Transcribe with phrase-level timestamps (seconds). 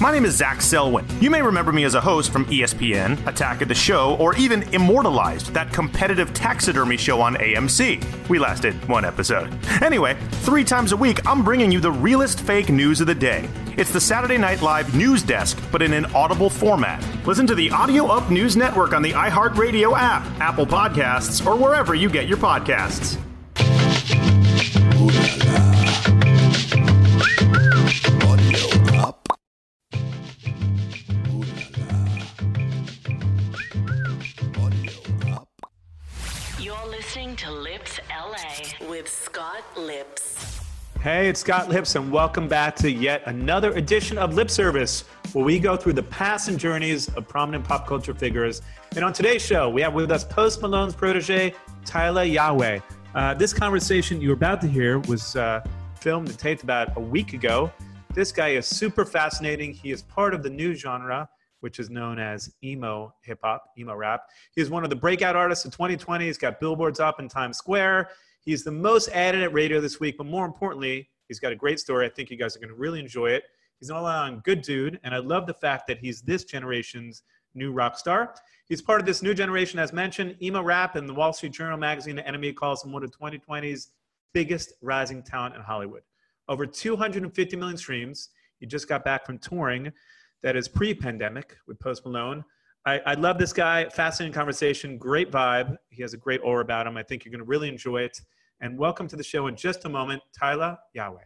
[0.00, 1.04] My name is Zach Selwyn.
[1.20, 4.62] You may remember me as a host from ESPN, Attack of the Show, or even
[4.72, 8.28] Immortalized, that competitive taxidermy show on AMC.
[8.28, 9.52] We lasted one episode.
[9.82, 13.48] Anyway, three times a week, I'm bringing you the realest fake news of the day.
[13.76, 17.04] It's the Saturday Night Live news desk, but in an audible format.
[17.26, 21.96] Listen to the Audio Up News Network on the iHeartRadio app, Apple Podcasts, or wherever
[21.96, 23.18] you get your podcasts.
[36.98, 40.60] Listening to Lipps LA with Scott Lipps.
[41.00, 45.44] Hey, it's Scott Lipps, and welcome back to yet another edition of Lip Service, where
[45.44, 48.62] we go through the past and journeys of prominent pop culture figures.
[48.96, 52.82] And on today's show, we have with us Post Malone's protege, Tyla Yaweh.
[53.14, 55.64] Uh, this conversation you're about to hear was uh,
[56.00, 57.70] filmed and taped about a week ago.
[58.12, 59.72] This guy is super fascinating.
[59.72, 61.28] He is part of the new genre,
[61.60, 64.22] which is known as emo hip hop, emo rap.
[64.54, 66.26] He's one of the breakout artists of 2020.
[66.26, 68.10] He's got billboards up in Times Square.
[68.40, 71.78] He's the most added at radio this week, but more importantly, he's got a great
[71.80, 72.06] story.
[72.06, 73.44] I think you guys are going to really enjoy it.
[73.78, 77.22] He's an all around good dude, and I love the fact that he's this generation's
[77.54, 78.34] new rock star.
[78.66, 81.78] He's part of this new generation, as mentioned, emo rap, and the Wall Street Journal
[81.78, 83.90] magazine, the Enemy calls him one of 2020's
[84.34, 86.02] biggest rising talent in Hollywood.
[86.48, 88.30] Over 250 million streams.
[88.60, 89.92] He just got back from touring
[90.42, 92.44] that is pre-pandemic with Post Malone.
[92.86, 93.88] I, I love this guy.
[93.88, 94.98] Fascinating conversation.
[94.98, 95.76] Great vibe.
[95.90, 96.96] He has a great aura about him.
[96.96, 98.20] I think you're going to really enjoy it.
[98.60, 101.18] And welcome to the show in just a moment, Tyla Yaweh.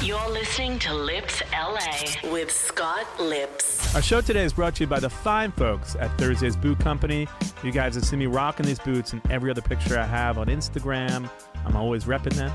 [0.00, 3.94] You're listening to Lipps LA with Scott Lipps.
[3.96, 7.26] Our show today is brought to you by the fine folks at Thursday's Boot Company.
[7.64, 10.46] You guys have seen me rocking these boots in every other picture I have on
[10.46, 11.28] Instagram.
[11.66, 12.52] I'm always repping them.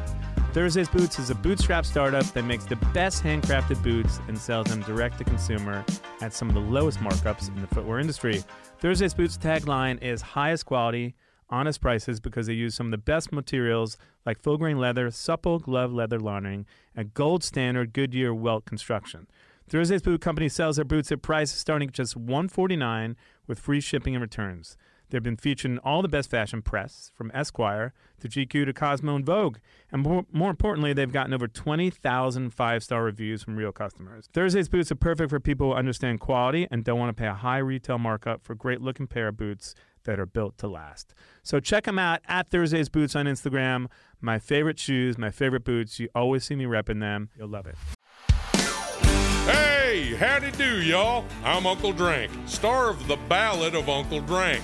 [0.54, 4.84] Thursday's Boots is a bootstrap startup that makes the best handcrafted boots and sells them
[4.84, 5.84] direct to consumer
[6.22, 8.44] at some of the lowest markups in the footwear industry.
[8.78, 11.16] Thursday's Boots tagline is highest quality,
[11.50, 13.98] honest prices because they use some of the best materials
[14.28, 19.26] like full grain leather, supple glove leather lining, and gold standard Goodyear welt construction.
[19.68, 23.16] Thursday's Boot Company sells their boots at prices starting at just 149
[23.48, 24.78] with free shipping and returns.
[25.14, 29.16] They've been featured in all the best fashion press, from Esquire to GQ to Cosmo
[29.16, 29.58] and Vogue.
[29.92, 34.28] And more, more importantly, they've gotten over 20,000 five star reviews from real customers.
[34.34, 37.36] Thursday's boots are perfect for people who understand quality and don't want to pay a
[37.36, 39.76] high retail markup for great looking pair of boots
[40.06, 41.14] that are built to last.
[41.44, 43.90] So check them out at Thursday's Boots on Instagram.
[44.20, 46.00] My favorite shoes, my favorite boots.
[46.00, 47.30] You always see me repping them.
[47.38, 47.76] You'll love it.
[49.46, 51.24] Hey, howdy do, y'all.
[51.44, 54.64] I'm Uncle Drank, star of The Ballad of Uncle Drank.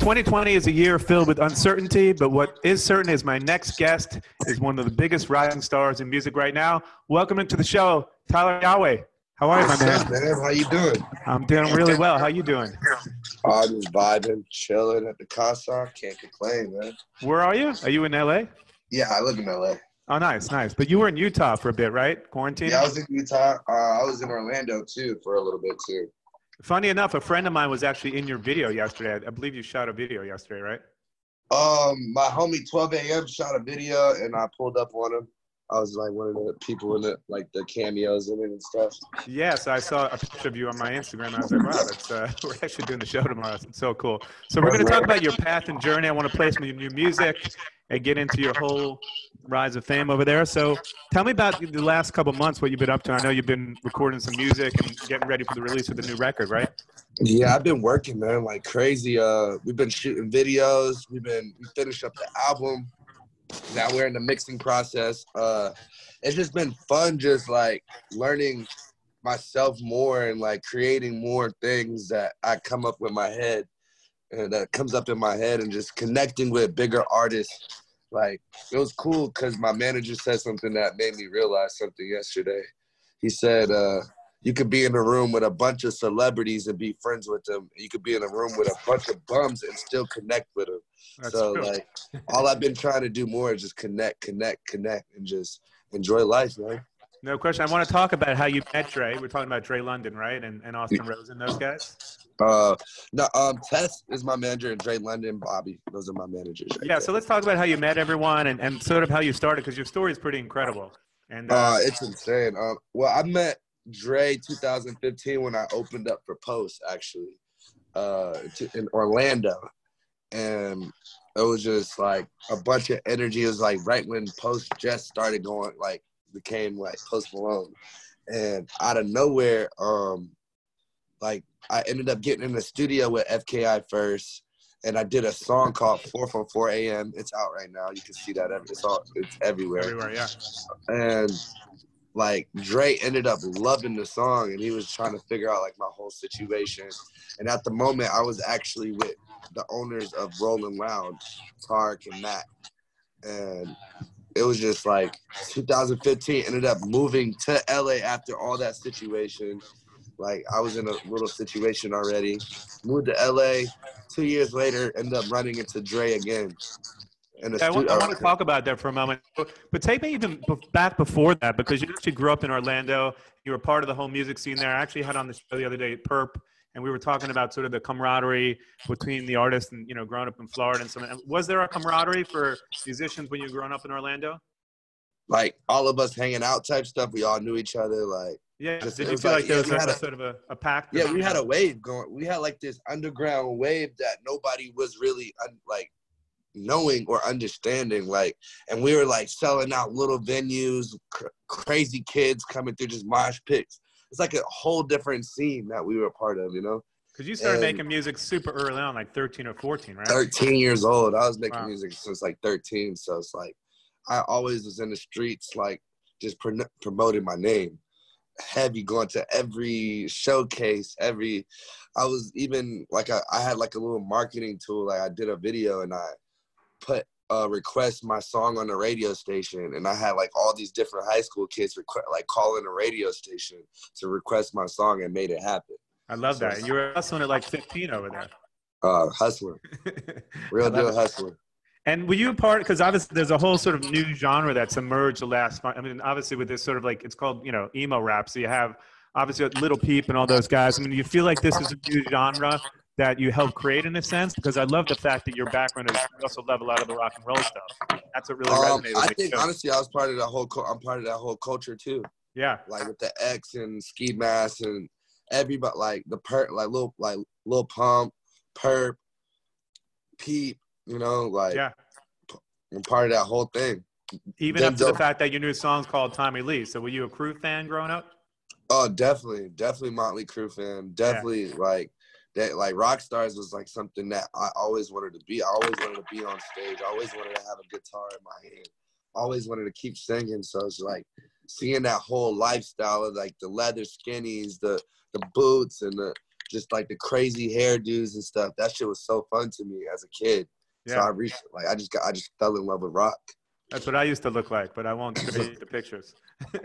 [0.00, 4.20] 2020 is a year filled with uncertainty, but what is certain is my next guest
[4.46, 6.82] is one of the biggest rising stars in music right now.
[7.08, 9.04] Welcome into the show, Tyla Yaweh.
[9.36, 10.10] How are you, my man?
[10.10, 10.22] man?
[10.40, 11.04] How you doing?
[11.26, 12.18] I'm doing really well.
[12.18, 12.70] How you doing?
[13.44, 15.90] I'm just vibing, chilling at the casa.
[16.00, 16.92] Can't complain, man.
[17.22, 17.74] Where are you?
[17.82, 18.42] Are you in LA?
[18.90, 19.74] Yeah, I live in LA.
[20.08, 20.72] Oh, nice, nice.
[20.72, 22.30] But you were in Utah for a bit, right?
[22.30, 22.70] Quarantine.
[22.70, 23.58] Yeah, I was in Utah.
[23.68, 26.06] Uh, I was in Orlando too for a little bit too.
[26.62, 29.24] Funny enough, a friend of mine was actually in your video yesterday.
[29.26, 30.80] I believe you shot a video yesterday, right?
[31.50, 33.26] Um, my homie 12 a.m.
[33.26, 35.28] shot a video and I pulled up on him.
[35.70, 38.62] I was like one of the people in it, like the cameos in it and
[38.62, 38.96] stuff.
[39.26, 41.34] Yes, I saw a picture of you on my Instagram.
[41.34, 43.54] I was like, wow, that's, uh, we're actually doing the show tomorrow.
[43.54, 44.22] It's so cool.
[44.48, 46.06] So we're going to talk about your path and journey.
[46.06, 47.52] I want to play some of your new music
[47.90, 48.98] and get into your whole
[49.48, 50.44] rise of fame over there.
[50.44, 50.76] So
[51.12, 53.12] tell me about the last couple months, what you've been up to.
[53.12, 56.02] I know you've been recording some music and getting ready for the release of the
[56.02, 56.68] new record, right?
[57.20, 59.18] Yeah, I've been working, man, like crazy.
[59.18, 61.08] Uh, we've been shooting videos.
[61.10, 62.88] We've been we finished up the album.
[63.74, 65.24] now we're in the mixing process.
[65.34, 65.70] Uh,
[66.22, 67.82] it's just been fun, just like
[68.12, 68.66] learning
[69.22, 73.66] myself more and like creating more things that I come up with my head
[74.30, 77.82] that comes up in my head and just connecting with bigger artists.
[78.10, 78.40] Like
[78.72, 82.62] it was cool because my manager said something that made me realize something yesterday.
[83.20, 84.00] He said, uh,
[84.42, 87.42] you could be in a room with a bunch of celebrities and be friends with
[87.44, 87.68] them.
[87.76, 90.66] You could be in a room with a bunch of bums and still connect with
[90.66, 90.80] them.
[91.18, 91.64] That's so true.
[91.64, 91.86] like
[92.28, 95.60] all I've been trying to do more is just connect, connect, connect, and just
[95.92, 96.80] enjoy life, man.
[97.22, 97.66] No question.
[97.66, 99.18] I want to talk about how you met Dre.
[99.18, 100.42] We're talking about Dre London, right?
[100.44, 101.96] And, and Austin Rosen and those guys.
[102.40, 102.76] Uh,
[103.12, 106.68] no, um, Tess is my manager, and Dre London, Bobby, those are my managers.
[106.72, 106.94] Right yeah.
[106.94, 107.00] There.
[107.00, 109.62] So let's talk about how you met everyone and, and sort of how you started,
[109.62, 110.92] because your story is pretty incredible.
[111.30, 112.54] And uh, uh, it's insane.
[112.56, 113.58] Um, well, I met
[113.90, 117.30] Dre 2015 when I opened up for Post actually,
[117.94, 119.54] uh, to, in Orlando,
[120.32, 120.92] and
[121.36, 123.44] it was just like a bunch of energy.
[123.44, 127.72] It was like right when Post just started going, like became like Post Malone,
[128.28, 130.30] and out of nowhere, um,
[131.26, 134.42] like I ended up getting in the studio with FKI first,
[134.84, 137.12] and I did a song called Four from Four AM.
[137.16, 137.88] It's out right now.
[137.92, 138.50] You can see that.
[138.70, 139.04] It's all.
[139.16, 139.82] It's everywhere.
[139.82, 140.28] Everywhere, yeah.
[140.88, 141.32] And
[142.14, 145.74] like Dre ended up loving the song and he was trying to figure out like
[145.78, 146.88] my whole situation.
[147.38, 149.16] And at the moment I was actually with
[149.54, 151.14] the owners of Rolling Loud,
[151.68, 152.46] Tariq and Matt.
[153.22, 153.76] And
[154.34, 155.18] it was just like
[155.48, 159.60] 2015 ended up moving to LA after all that situation.
[160.18, 162.38] Like I was in a little situation already.
[162.84, 163.70] Moved to LA.
[164.08, 166.54] Two years later, ended up running into Dre again.
[167.44, 170.10] I, want, I uh, want to talk about that for a moment, but take me
[170.14, 170.40] even
[170.72, 173.14] back before that because you actually grew up in Orlando.
[173.44, 174.70] You were part of the whole music scene there.
[174.70, 176.28] I actually had on the show the other day, Perp,
[176.74, 178.58] and we were talking about sort of the camaraderie
[178.88, 181.06] between the artists and you know growing up in Florida and so.
[181.26, 184.38] Was there a camaraderie for musicians when you were growing up in Orlando?
[185.28, 187.12] Like all of us hanging out type stuff.
[187.12, 188.06] We all knew each other.
[188.06, 190.36] Like yeah, just, did you feel like, like there was a, a, sort of a,
[190.48, 190.88] a pack?
[190.92, 192.06] Yeah, we had a wave going.
[192.10, 195.34] We had like this underground wave that nobody was really
[195.68, 195.90] like
[196.56, 198.34] knowing or understanding like
[198.70, 203.38] and we were like selling out little venues cr- crazy kids coming through just mosh
[203.46, 203.80] pits
[204.10, 206.82] it's like a whole different scene that we were a part of you know
[207.12, 210.56] because you started and making music super early on like 13 or 14 right 13
[210.56, 211.66] years old i was making wow.
[211.66, 213.54] music since like 13 so it's like
[214.08, 215.82] i always was in the streets like
[216.22, 217.78] just pr- promoting my name
[218.40, 221.46] heavy going to every showcase every
[221.96, 225.36] i was even like I had like a little marketing tool like i did a
[225.36, 226.06] video and i
[226.80, 230.70] put uh, request my song on the radio station, and I had like all these
[230.70, 233.58] different high school kids requ- like calling the radio station
[233.96, 235.76] to request my song, and made it happen.
[236.08, 236.64] I love so, that.
[236.66, 238.28] You were hustling at like 15 over there.
[238.82, 239.60] Uh, hustler,
[240.52, 241.36] real deal hustler.
[241.86, 242.60] And were you a part?
[242.60, 245.64] Because obviously, there's a whole sort of new genre that's emerged the last.
[245.64, 248.28] I mean, obviously, with this sort of like it's called you know emo rap.
[248.28, 248.76] So you have
[249.14, 250.78] obviously Lil Peep and all those guys.
[250.78, 252.60] I mean, you feel like this is a new genre
[252.98, 254.34] that you helped create in a sense?
[254.34, 257.12] Because I love the fact that your background is also level out of the rock
[257.16, 258.00] and roll stuff.
[258.14, 258.96] That's what really um, resonated.
[258.96, 260.48] I think honestly, I was part of that whole.
[260.68, 262.02] I'm part of that whole culture too.
[262.34, 262.58] Yeah.
[262.68, 264.88] Like with the X and Ski Mask and
[265.30, 268.12] everybody, like the perp, like little, like Lil Pump,
[268.56, 268.94] Perp,
[270.18, 270.58] Peep.
[270.86, 271.70] You know, like yeah.
[272.74, 273.84] I'm part of that whole thing.
[274.38, 276.64] Even then up to the fact that you knew songs called Tommy Lee.
[276.64, 278.06] So were you a Crue fan growing up?
[278.70, 280.92] Oh, definitely, definitely Motley Crue fan.
[280.94, 281.54] Definitely, yeah.
[281.56, 281.90] like
[282.36, 285.42] that like rock stars was like something that I always wanted to be.
[285.42, 286.78] I always wanted to be on stage.
[286.84, 288.68] I always wanted to have a guitar in my hand.
[289.16, 290.42] I always wanted to keep singing.
[290.42, 291.04] So it's like
[291.48, 294.80] seeing that whole lifestyle of like the leather skinnies, the
[295.14, 296.14] the boots, and the
[296.50, 298.52] just like the crazy hairdos and stuff.
[298.58, 300.46] That shit was so fun to me as a kid.
[300.86, 300.94] Yeah.
[300.94, 303.18] So I reached like I just got I just fell in love with rock.
[303.70, 306.14] That's what I used to look like, but I won't show you the pictures.
[306.44, 306.60] um,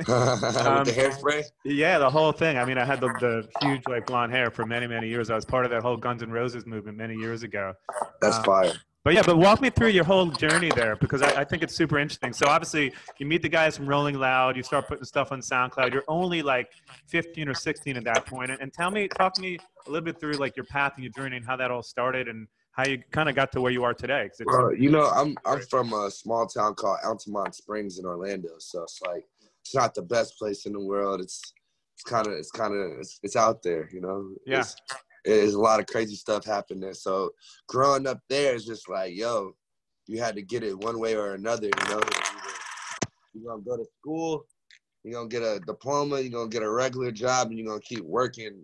[0.85, 1.43] the hairspray?
[1.65, 2.57] Yeah, the whole thing.
[2.59, 5.31] I mean, I had the, the huge like blonde hair for many, many years.
[5.31, 7.73] I was part of that whole Guns N' Roses movement many years ago.
[8.21, 8.73] That's um, fire.
[9.03, 11.73] But yeah, but walk me through your whole journey there because I, I, think it's
[11.73, 12.33] super interesting.
[12.33, 15.91] So obviously, you meet the guys from Rolling Loud, you start putting stuff on SoundCloud.
[15.91, 16.69] You're only like
[17.07, 20.05] 15 or 16 at that point, and, and tell me, talk to me a little
[20.05, 22.85] bit through like your path and your journey and how that all started and how
[22.87, 24.29] you kind of got to where you are today.
[24.45, 28.83] Well, you know, I'm I'm from a small town called Altamonte Springs in Orlando, so
[28.83, 29.25] it's like
[29.61, 31.21] it's not the best place in the world.
[31.21, 31.53] It's
[31.95, 34.29] it's kind of it's kind of it's, it's, out there, you know.
[34.45, 34.59] Yeah.
[34.59, 34.75] It's,
[35.23, 36.93] there's a lot of crazy stuff happening.
[36.93, 37.31] So
[37.67, 39.55] growing up there is just like, yo,
[40.07, 42.01] you had to get it one way or another, you know.
[43.33, 44.45] You're gonna go to school,
[45.03, 48.03] you're gonna get a diploma, you're gonna get a regular job, and you're gonna keep
[48.03, 48.63] working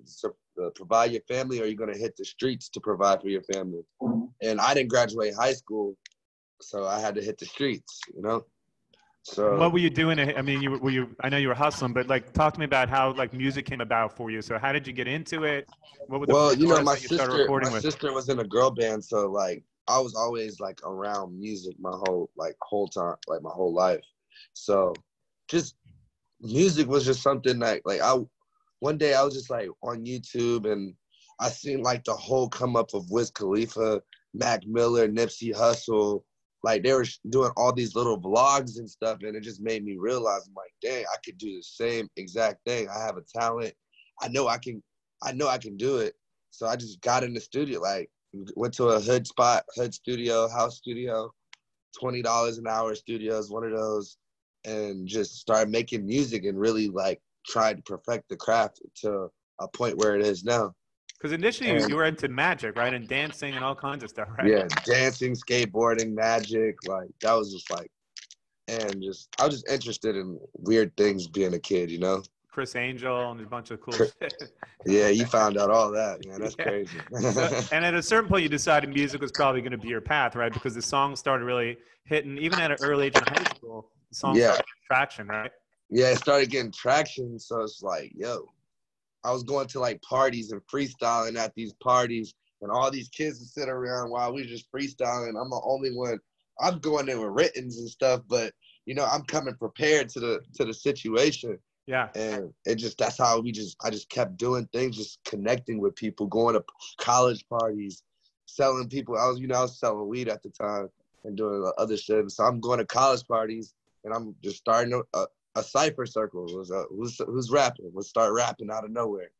[0.57, 3.81] to provide your family, or you're gonna hit the streets to provide for your family.
[4.41, 5.95] And I didn't graduate high school
[6.61, 8.45] so I had to hit the streets, you know.
[9.23, 10.19] So what were you doing?
[10.19, 11.15] I mean, you were you.
[11.21, 13.81] I know you were hustling, but like, talk to me about how like music came
[13.81, 14.41] about for you.
[14.41, 15.67] So how did you get into it?
[16.07, 17.81] What were the well, you know, my you sister, my with?
[17.81, 21.91] sister was in a girl band, so like I was always like around music my
[21.91, 24.03] whole like whole time, like my whole life.
[24.53, 24.93] So
[25.49, 25.75] just
[26.39, 28.17] music was just something that like I
[28.79, 30.93] one day I was just like on YouTube and
[31.39, 34.01] I seen like the whole come up of Wiz Khalifa,
[34.33, 36.23] Mac Miller, Nipsey Hussle,
[36.63, 39.95] like they were doing all these little vlogs and stuff, and it just made me
[39.97, 42.89] realize, I'm like, dang, I could do the same exact thing.
[42.89, 43.73] I have a talent.
[44.21, 44.81] I know I can.
[45.23, 46.15] I know I can do it.
[46.51, 48.09] So I just got in the studio, like
[48.55, 51.31] went to a hood spot, hood studio, house studio,
[51.97, 54.17] twenty dollars an hour studios, one of those,
[54.65, 59.67] and just started making music and really like tried to perfect the craft to a
[59.67, 60.73] point where it is now.
[61.17, 64.27] Because initially and, you were into magic, right, and dancing and all kinds of stuff,
[64.37, 64.47] right?
[64.47, 67.89] Yeah, dancing, skateboarding, magic, like that was just like,
[68.67, 72.21] and just I was just interested in weird things being a kid, you know.
[72.57, 74.33] Criss Angel and a bunch of cool shit.
[74.85, 76.41] Yeah, you found out all that, man.
[76.41, 76.65] That's yeah.
[76.65, 76.97] crazy.
[77.71, 80.35] and at a certain point, you decided music was probably going to be your path,
[80.35, 80.51] right?
[80.51, 83.89] Because the songs started really hitting, even at an early age in high school.
[84.09, 84.53] The songs yeah.
[84.53, 85.51] started traction, right?
[85.89, 87.39] Yeah, it started getting traction.
[87.39, 88.45] So it's like, yo,
[89.23, 93.39] I was going to like parties and freestyling at these parties, and all these kids
[93.39, 95.39] would sit around while we just freestyling.
[95.39, 96.19] I'm the only one.
[96.59, 98.53] I'm going in with writtens and stuff, but
[98.85, 101.59] you know, I'm coming prepared to the to the situation.
[101.87, 102.09] Yeah.
[102.15, 105.95] And it just that's how we just I just kept doing things, just connecting with
[105.95, 106.63] people, going to
[106.97, 108.03] college parties,
[108.45, 109.17] selling people.
[109.17, 110.89] I was, you know, I was selling weed at the time
[111.23, 112.29] and doing other shit.
[112.31, 115.25] So I'm going to college parties and I'm just starting a,
[115.57, 116.45] a cipher circle.
[116.45, 117.91] Was uh, who's who's rapping?
[117.93, 119.31] Let's start rapping out of nowhere.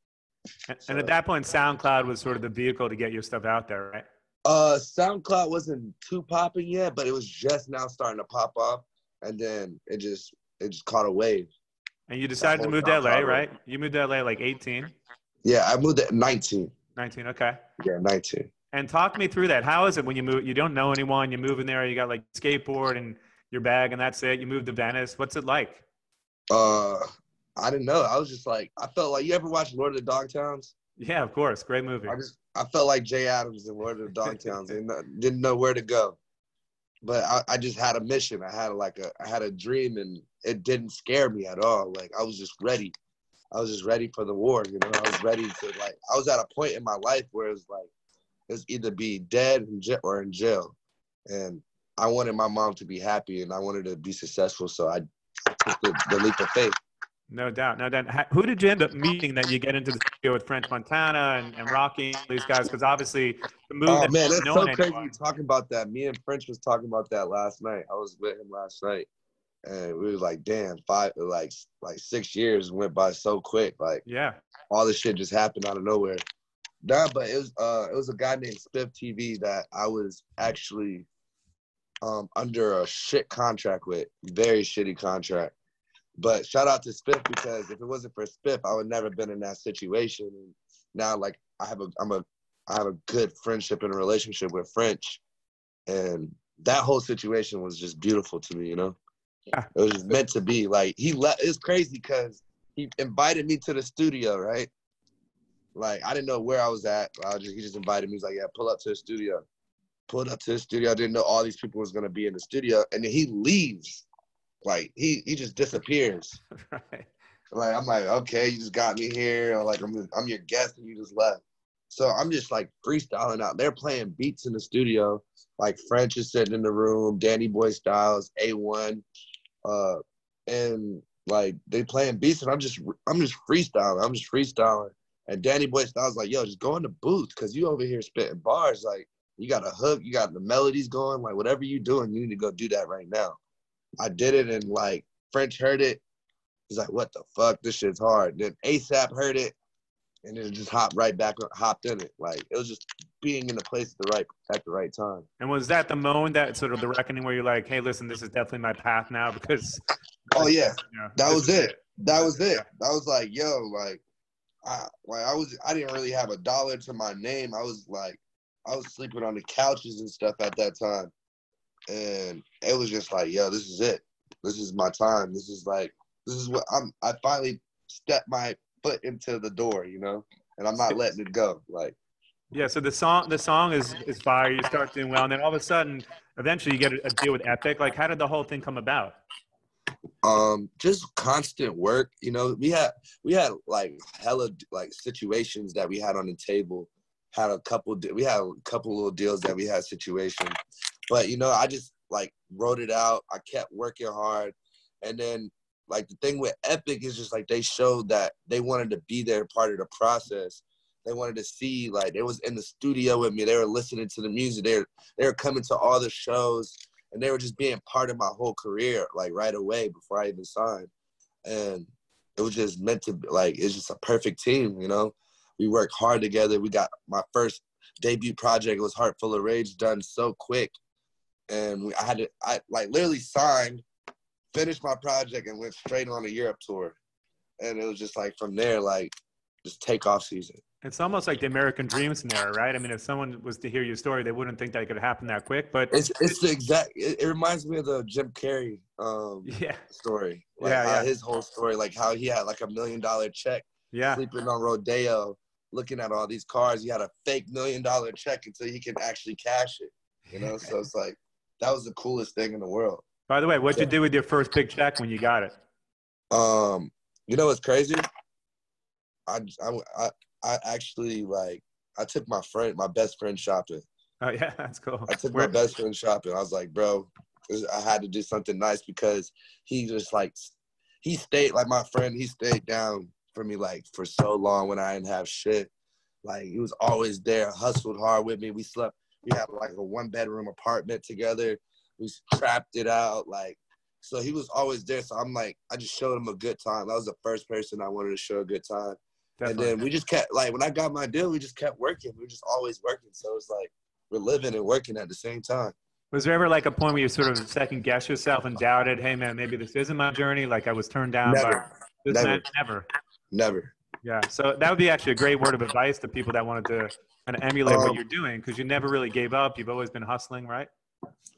[0.70, 3.22] And, so, and at that point, SoundCloud was sort of the vehicle to get your
[3.22, 4.06] stuff out there, right?
[4.46, 8.82] Uh, SoundCloud wasn't too popping yet, but it was just now starting to pop off,
[9.22, 11.48] and then it just it just caught a wave.
[12.10, 13.52] And you decided to move to LA, right?
[13.66, 14.90] You moved to LA like 18.
[15.44, 16.72] Yeah, I moved at 19.
[16.96, 17.58] 19, okay.
[17.86, 18.50] Yeah, 19.
[18.74, 19.64] And talk me through that.
[19.64, 20.46] How is it when you move?
[20.46, 21.32] You don't know anyone.
[21.32, 21.86] You move in there.
[21.86, 23.16] You got like skateboard and
[23.52, 24.40] your bag, and that's it.
[24.40, 25.18] You move to Venice.
[25.18, 25.84] What's it like?
[26.52, 27.00] Uh,
[27.58, 28.02] I didn't know.
[28.02, 30.76] I was just like, I felt like you ever watched Lord of the Dogtowns?
[30.98, 31.64] Yeah, of course.
[31.64, 32.08] Great movie.
[32.08, 34.90] I just I felt like Jay Adams in Lord of the Dogtowns and
[35.20, 36.18] didn't know where to go.
[37.04, 38.42] But I, I just had a mission.
[38.42, 41.94] I had like a I had a dream and it didn't scare me at all.
[41.96, 42.92] Like I was just ready.
[43.52, 44.92] I was just ready for the war, you know.
[44.94, 47.70] I was ready to like I was at a point in my life where it's
[47.70, 47.90] like
[48.50, 49.68] it's either be dead
[50.04, 50.76] or in jail.
[51.28, 51.62] And
[51.98, 54.68] I wanted my mom to be happy and I wanted to be successful.
[54.68, 55.02] So I
[55.46, 56.74] the, the leap of faith.
[57.30, 58.06] No doubt, no doubt.
[58.32, 61.44] Who did you end up meeting that you get into the studio with French Montana
[61.44, 62.68] and, and Rocky, these guys?
[62.68, 63.38] Because obviously
[63.70, 63.90] the move.
[63.90, 65.10] Oh man, that's so crazy anyone.
[65.10, 65.92] talking about that.
[65.92, 67.84] Me and French was talking about that last night.
[67.92, 69.08] I was with him last night,
[69.66, 71.52] and we was like, "Damn, five like
[71.82, 73.76] like six years went by so quick.
[73.78, 74.36] Like, yeah,
[74.72, 76.18] all this shit just happened out of nowhere."
[76.82, 80.24] Nah, but it was uh it was a guy named Spiff TV that I was
[80.38, 81.06] actually
[82.02, 85.54] um under a shit contract with, very shitty contract
[86.18, 89.30] but shout out to Spiff because if it wasn't for Spiff, I would never been
[89.30, 90.28] in that situation.
[90.28, 90.54] And
[90.96, 92.26] now, like, I have a, I'm a,
[92.68, 95.22] I have a good friendship and a relationship with French,
[95.86, 96.30] and
[96.64, 98.68] that whole situation was just beautiful to me.
[98.68, 98.96] You know,
[99.46, 99.64] yeah.
[99.76, 100.68] it was just meant to be.
[100.68, 102.42] Like he let, it's crazy because
[102.76, 104.70] he invited me to the studio, right?
[105.76, 107.12] Like I didn't know where I was at.
[107.24, 108.16] I was just, he just invited me.
[108.16, 109.44] He's like, "Yeah, pull up to the studio."
[110.08, 110.92] Pulled up to the studio.
[110.92, 113.28] I didn't know all these people was gonna be in the studio, and then he
[113.28, 114.08] leaves
[114.64, 116.42] like he he just disappears.
[116.72, 117.06] right.
[117.52, 120.78] Like I'm like, okay, you just got me here, or like I'm I'm your guest
[120.78, 121.42] and you just left.
[121.90, 123.58] So I'm just like freestyling out.
[123.58, 125.22] They're playing beats in the studio.
[125.58, 129.02] Like French is sitting in the room, Danny Boy Styles, A1,
[129.66, 129.96] uh,
[130.48, 134.04] and like they playing beats, and I'm just I'm just freestyling.
[134.04, 134.90] I'm just freestyling.
[135.30, 138.02] And Danny Boy Styles like, yo, just go in the booth because you over here
[138.02, 138.84] spitting bars.
[138.86, 141.22] Like you got a hook, you got the melodies going.
[141.22, 143.36] Like whatever you're doing, you need to go do that right now.
[144.00, 146.02] I did it and like French heard it.
[146.70, 147.60] He's like, what the fuck?
[147.62, 148.38] This shit's hard.
[148.38, 149.54] Then ASAP heard it
[150.24, 152.12] and then just hopped right back, hopped in it.
[152.20, 152.86] Like it was just
[153.22, 155.24] being in the place at the right at the right time.
[155.40, 158.08] And was that the moment that sort of the reckoning where you're like, hey, listen,
[158.08, 159.80] this is definitely my path now because.
[160.36, 161.78] Oh yeah, you know, that was it.
[162.00, 162.60] That was it.
[162.80, 164.02] That was like, yo, like,
[164.66, 167.54] I like I was I didn't really have a dollar to my name.
[167.54, 168.20] I was like,
[168.68, 171.12] I was sleeping on the couches and stuff at that time
[171.90, 174.02] and it was just like, yo, this is it.
[174.44, 175.34] This is my time.
[175.34, 175.94] This is like,
[176.26, 176.94] this is what I'm.
[177.02, 180.26] I finally stepped my foot into the door, you know,
[180.58, 181.62] and I'm not letting it go.
[181.70, 181.96] Like,
[182.52, 184.52] Yeah, so the song the song is is fire.
[184.52, 186.04] You start doing well, and then all of a sudden,
[186.38, 187.80] eventually, you get a, a deal with Epic.
[187.80, 189.16] Like, how did the whole thing come about?
[190.24, 192.12] Um, just constant work.
[192.22, 192.92] You know, we had
[193.24, 196.90] we had like hella like situations that we had on the table.
[197.38, 197.96] Had a couple.
[198.14, 200.48] We had a couple little deals that we had situation,
[201.08, 203.24] but you know, I just like wrote it out.
[203.32, 204.54] I kept working hard,
[205.04, 205.52] and then
[205.88, 209.22] like the thing with Epic is just like they showed that they wanted to be
[209.22, 210.64] there, part of the process.
[211.06, 213.46] They wanted to see like they was in the studio with me.
[213.46, 214.66] They were listening to the music.
[214.66, 214.88] They were
[215.20, 216.76] they were coming to all the shows,
[217.14, 220.30] and they were just being part of my whole career like right away before I
[220.30, 220.88] even signed.
[221.46, 221.86] And
[222.36, 225.14] it was just meant to be like it's just a perfect team, you know.
[225.60, 226.60] We worked hard together.
[226.60, 227.62] We got my first
[228.02, 228.78] debut project.
[228.78, 230.72] It was Heart Full of Rage done so quick,
[231.50, 233.82] and we, I had to I like literally signed,
[234.54, 236.94] finished my project, and went straight on a Europe tour.
[237.60, 239.12] And it was just like from there, like
[239.66, 240.58] just take off season.
[240.84, 242.76] It's almost like the American Dream scenario, right?
[242.76, 245.00] I mean, if someone was to hear your story, they wouldn't think that it could
[245.00, 245.72] happen that quick.
[245.72, 246.92] But It's it's the exact.
[246.96, 250.46] It, it reminds me of the Jim Carrey um, yeah, story.
[250.62, 251.04] Like Yeah, yeah.
[251.04, 254.62] His whole story, like how he had like a million dollar check, yeah, sleeping on
[254.62, 255.36] Rodeo,
[255.78, 256.84] looking at all these cars.
[256.84, 259.90] He had a fake million dollar check until he can actually cash it.
[260.34, 261.16] You know, so it's like
[261.62, 263.00] that was the coolest thing in the world.
[263.30, 265.54] By the way, what'd you do with your first big check when you got it?
[266.32, 266.92] Um,
[267.28, 267.96] you know what's crazy?
[269.28, 270.10] I I I,
[270.44, 271.62] I actually like
[271.98, 273.82] I took my friend, my best friend shopping.
[274.22, 275.06] Oh yeah, that's cool.
[275.10, 276.34] I took Where- my best friend shopping.
[276.34, 277.08] I was like, bro,
[277.74, 279.32] I had to do something nice because
[279.64, 280.34] he just like
[281.02, 282.16] he stayed like my friend.
[282.16, 285.70] He stayed down for me like for so long when I didn't have shit.
[286.24, 288.50] Like he was always there, hustled hard with me.
[288.50, 288.96] We slept.
[289.24, 291.58] We had like a one bedroom apartment together.
[292.00, 293.58] We trapped it out like.
[294.00, 295.02] So he was always there.
[295.02, 296.88] So I'm like, I just showed him a good time.
[296.88, 298.96] That was the first person I wanted to show a good time.
[299.40, 302.12] And then we just kept like when I got my deal, we just kept working.
[302.16, 303.10] We were just always working.
[303.12, 303.70] So it's like
[304.10, 305.74] we're living and working at the same time.
[306.12, 309.00] Was there ever like a point where you sort of second guessed yourself and doubted,
[309.00, 310.46] hey man, maybe this isn't my journey?
[310.46, 311.64] Like I was turned down by
[312.06, 312.28] this never.
[312.28, 312.42] man?
[312.56, 312.88] Never.
[313.32, 313.74] Never.
[314.04, 314.22] Yeah.
[314.30, 316.90] So that would be actually a great word of advice to people that wanted to
[317.26, 319.58] kind of emulate what Um, you're doing because you never really gave up.
[319.58, 320.68] You've always been hustling, right?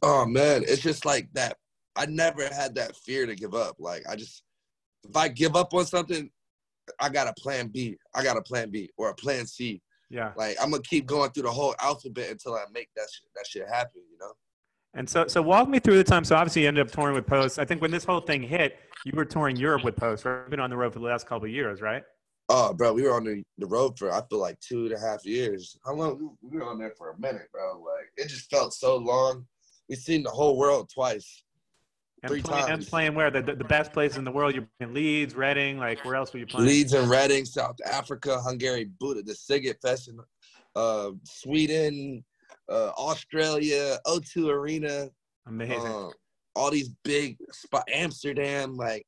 [0.01, 1.57] Oh man, it's just like that.
[1.95, 3.75] I never had that fear to give up.
[3.79, 4.43] Like I just,
[5.07, 6.29] if I give up on something,
[6.99, 7.97] I got a plan B.
[8.13, 9.81] I got a plan B or a plan C.
[10.09, 10.31] Yeah.
[10.37, 13.47] Like I'm gonna keep going through the whole alphabet until I make that shit, that
[13.47, 14.01] shit happen.
[14.11, 14.33] You know?
[14.95, 16.23] And so, so walk me through the time.
[16.23, 17.59] So obviously, you ended up touring with Post.
[17.59, 20.25] I think when this whole thing hit, you were touring Europe with Post.
[20.25, 20.41] Right?
[20.41, 22.03] You've been on the road for the last couple of years, right?
[22.51, 24.99] Oh, bro, we were on the, the road for I feel like two and a
[24.99, 25.77] half years.
[25.85, 26.35] How long?
[26.41, 27.79] We were on there for a minute, bro.
[27.79, 29.45] Like it just felt so long.
[29.87, 31.43] We've seen the whole world twice.
[32.23, 34.53] And, Three play, and playing where the, the, the best places in the world.
[34.53, 35.77] You're playing Leeds, Reading.
[35.77, 36.67] Like where else were you playing?
[36.67, 40.19] Leeds and Reading, South Africa, Hungary, Buda, the Sziget Fest in
[40.75, 42.23] uh, Sweden,
[42.69, 45.09] uh, Australia, O2 Arena,
[45.47, 45.75] Amazing.
[45.75, 46.09] uh,
[46.55, 49.05] all these big spot, Amsterdam, like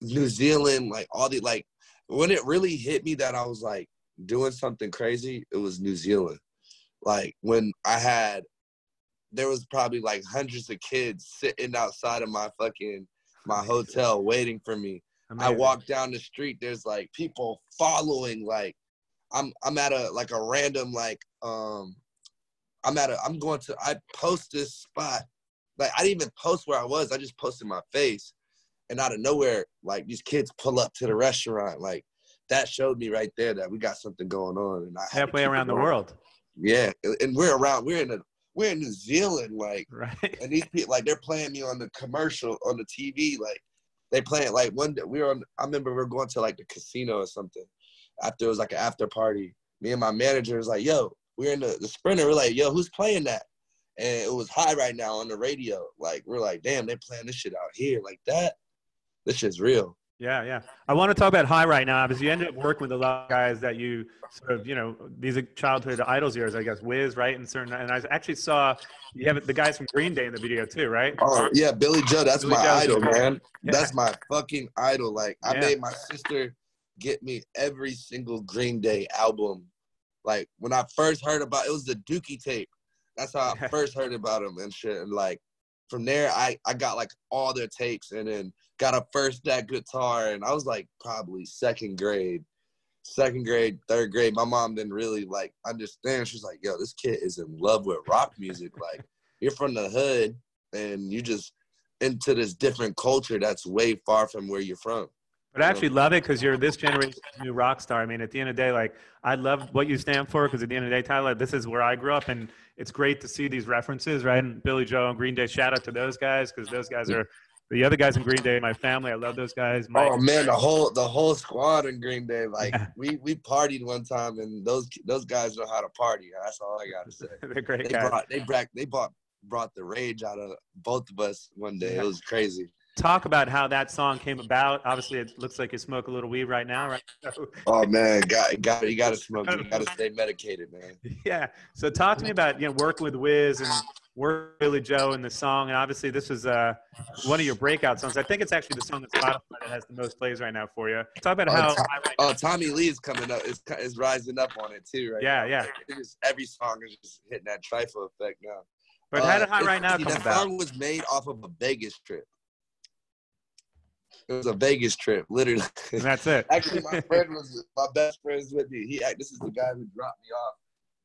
[0.00, 1.66] New Zealand, like all the like.
[2.06, 3.88] When it really hit me that I was like
[4.26, 6.38] doing something crazy, it was New Zealand.
[7.02, 8.42] Like when I had,
[9.32, 13.06] there was probably like hundreds of kids sitting outside of my fucking
[13.46, 15.02] my hotel waiting for me.
[15.30, 15.58] I Amazing.
[15.58, 18.76] walk down the street, there's like people following, like
[19.32, 21.96] I'm I'm at a like a random like um
[22.84, 25.22] I'm at a I'm going to I post this spot.
[25.78, 28.32] Like I didn't even post where I was, I just posted my face.
[28.90, 31.80] And out of nowhere, like these kids pull up to the restaurant.
[31.80, 32.04] Like
[32.50, 34.84] that showed me right there that we got something going on.
[34.84, 36.14] And I halfway around the world,
[36.56, 36.92] Yeah.
[37.20, 38.18] And we're around, we're in a
[38.54, 40.38] we're in New Zealand, like right?
[40.40, 43.38] and these people like they're playing me on the commercial on the TV.
[43.38, 43.60] Like
[44.12, 45.42] they playing like one day we were on.
[45.58, 47.64] I remember we were going to like the casino or something.
[48.22, 49.54] After it was like an after party.
[49.80, 52.70] Me and my manager was like, "Yo, we're in the, the Sprinter." We're like, "Yo,
[52.70, 53.44] who's playing that?"
[53.98, 55.86] And it was high right now on the radio.
[55.98, 58.54] Like we're like, "Damn, they're playing this shit out here like that."
[59.26, 59.96] This shit's real.
[60.20, 60.60] Yeah, yeah.
[60.86, 62.96] I want to talk about high right now because you ended up working with a
[62.96, 66.62] lot of guys that you sort of, you know, these are childhood idols yours, I
[66.62, 66.80] guess.
[66.80, 67.34] Wiz, right?
[67.34, 68.76] And certain, and I actually saw
[69.12, 71.14] you have the guys from Green Day in the video too, right?
[71.20, 72.22] Oh yeah, Billie Joe.
[72.22, 73.12] That's Billy my Joe's idol, man.
[73.12, 73.40] man.
[73.64, 73.72] Yeah.
[73.72, 75.12] That's my fucking idol.
[75.12, 75.60] Like I Yeah.
[75.60, 76.54] made my sister
[77.00, 79.64] get me every single Green Day album.
[80.24, 82.68] Like when I first heard about it was the Dookie tape.
[83.16, 84.96] That's how I first heard about them and shit.
[84.96, 85.40] And like
[85.88, 89.68] from there, I I got like all their tapes and then got a first that
[89.68, 92.44] guitar and I was like probably second grade.
[93.06, 96.26] Second grade, third grade, my mom didn't really like understand.
[96.26, 98.72] She's like, "Yo, this kid is in love with rock music.
[98.80, 99.04] Like,
[99.40, 100.34] you're from the hood,
[100.72, 101.52] and you just
[102.00, 105.08] into this different culture that's way far from where you're from.
[105.54, 108.02] But I actually love it because you're this generation's new rock star.
[108.02, 110.48] I mean, at the end of the day, like I love what you stand for
[110.48, 112.48] because at the end of the day, Tyla, this is where I grew up, and
[112.76, 114.42] it's great to see these references, right?
[114.42, 117.28] And Billie Joe and Green Day, shout out to those guys because those guys are
[117.70, 118.58] the other guys in Green Day.
[118.58, 119.88] My family, I love those guys.
[119.88, 122.88] Mike, Oh man, the whole the whole squad in Green Day, like Yeah.
[122.96, 126.30] we we partied one time, and those those guys know how to party.
[126.42, 127.26] That's all I gotta say.
[127.42, 128.08] they're great They guys.
[128.08, 129.12] brought they brought they brought
[129.44, 131.94] brought the rage out of both of us one day.
[131.94, 132.02] Yeah.
[132.02, 132.70] It was crazy.
[132.96, 134.80] Talk about how that song came about.
[134.84, 137.02] Obviously, it looks like you smoke a little weed right now, right?
[137.34, 139.50] So, Oh man, got got you gotta smoke.
[139.50, 140.96] You gotta stay medicated, man.
[141.24, 141.48] yeah.
[141.74, 143.70] So talk to me about you know working with Wiz and
[144.14, 146.74] work with Billie Joe in the song, and obviously this was uh,
[147.26, 148.16] one of your breakout songs.
[148.16, 150.68] I think it's actually the song that Spotify that has the most plays right now
[150.72, 151.02] for you.
[151.20, 151.74] Talk about Oh, how.
[151.74, 151.86] Tom-
[152.20, 153.44] Oh, Tommy Lee's coming up.
[153.44, 155.22] Is is rising up on it too, right?
[155.22, 155.46] Yeah, now.
[155.46, 155.60] yeah.
[155.88, 158.60] Like, is- every song is just hitting that trifle effect now.
[159.10, 160.34] But how Uh, did High Right Now see, come that about?
[160.42, 162.24] song was made off of a Vegas trip.
[164.28, 165.62] It was a Vegas trip, literally.
[165.92, 166.46] And that's it.
[166.50, 168.86] Actually, my friend was my best friend's with me.
[168.86, 170.54] He this is the guy who dropped me off.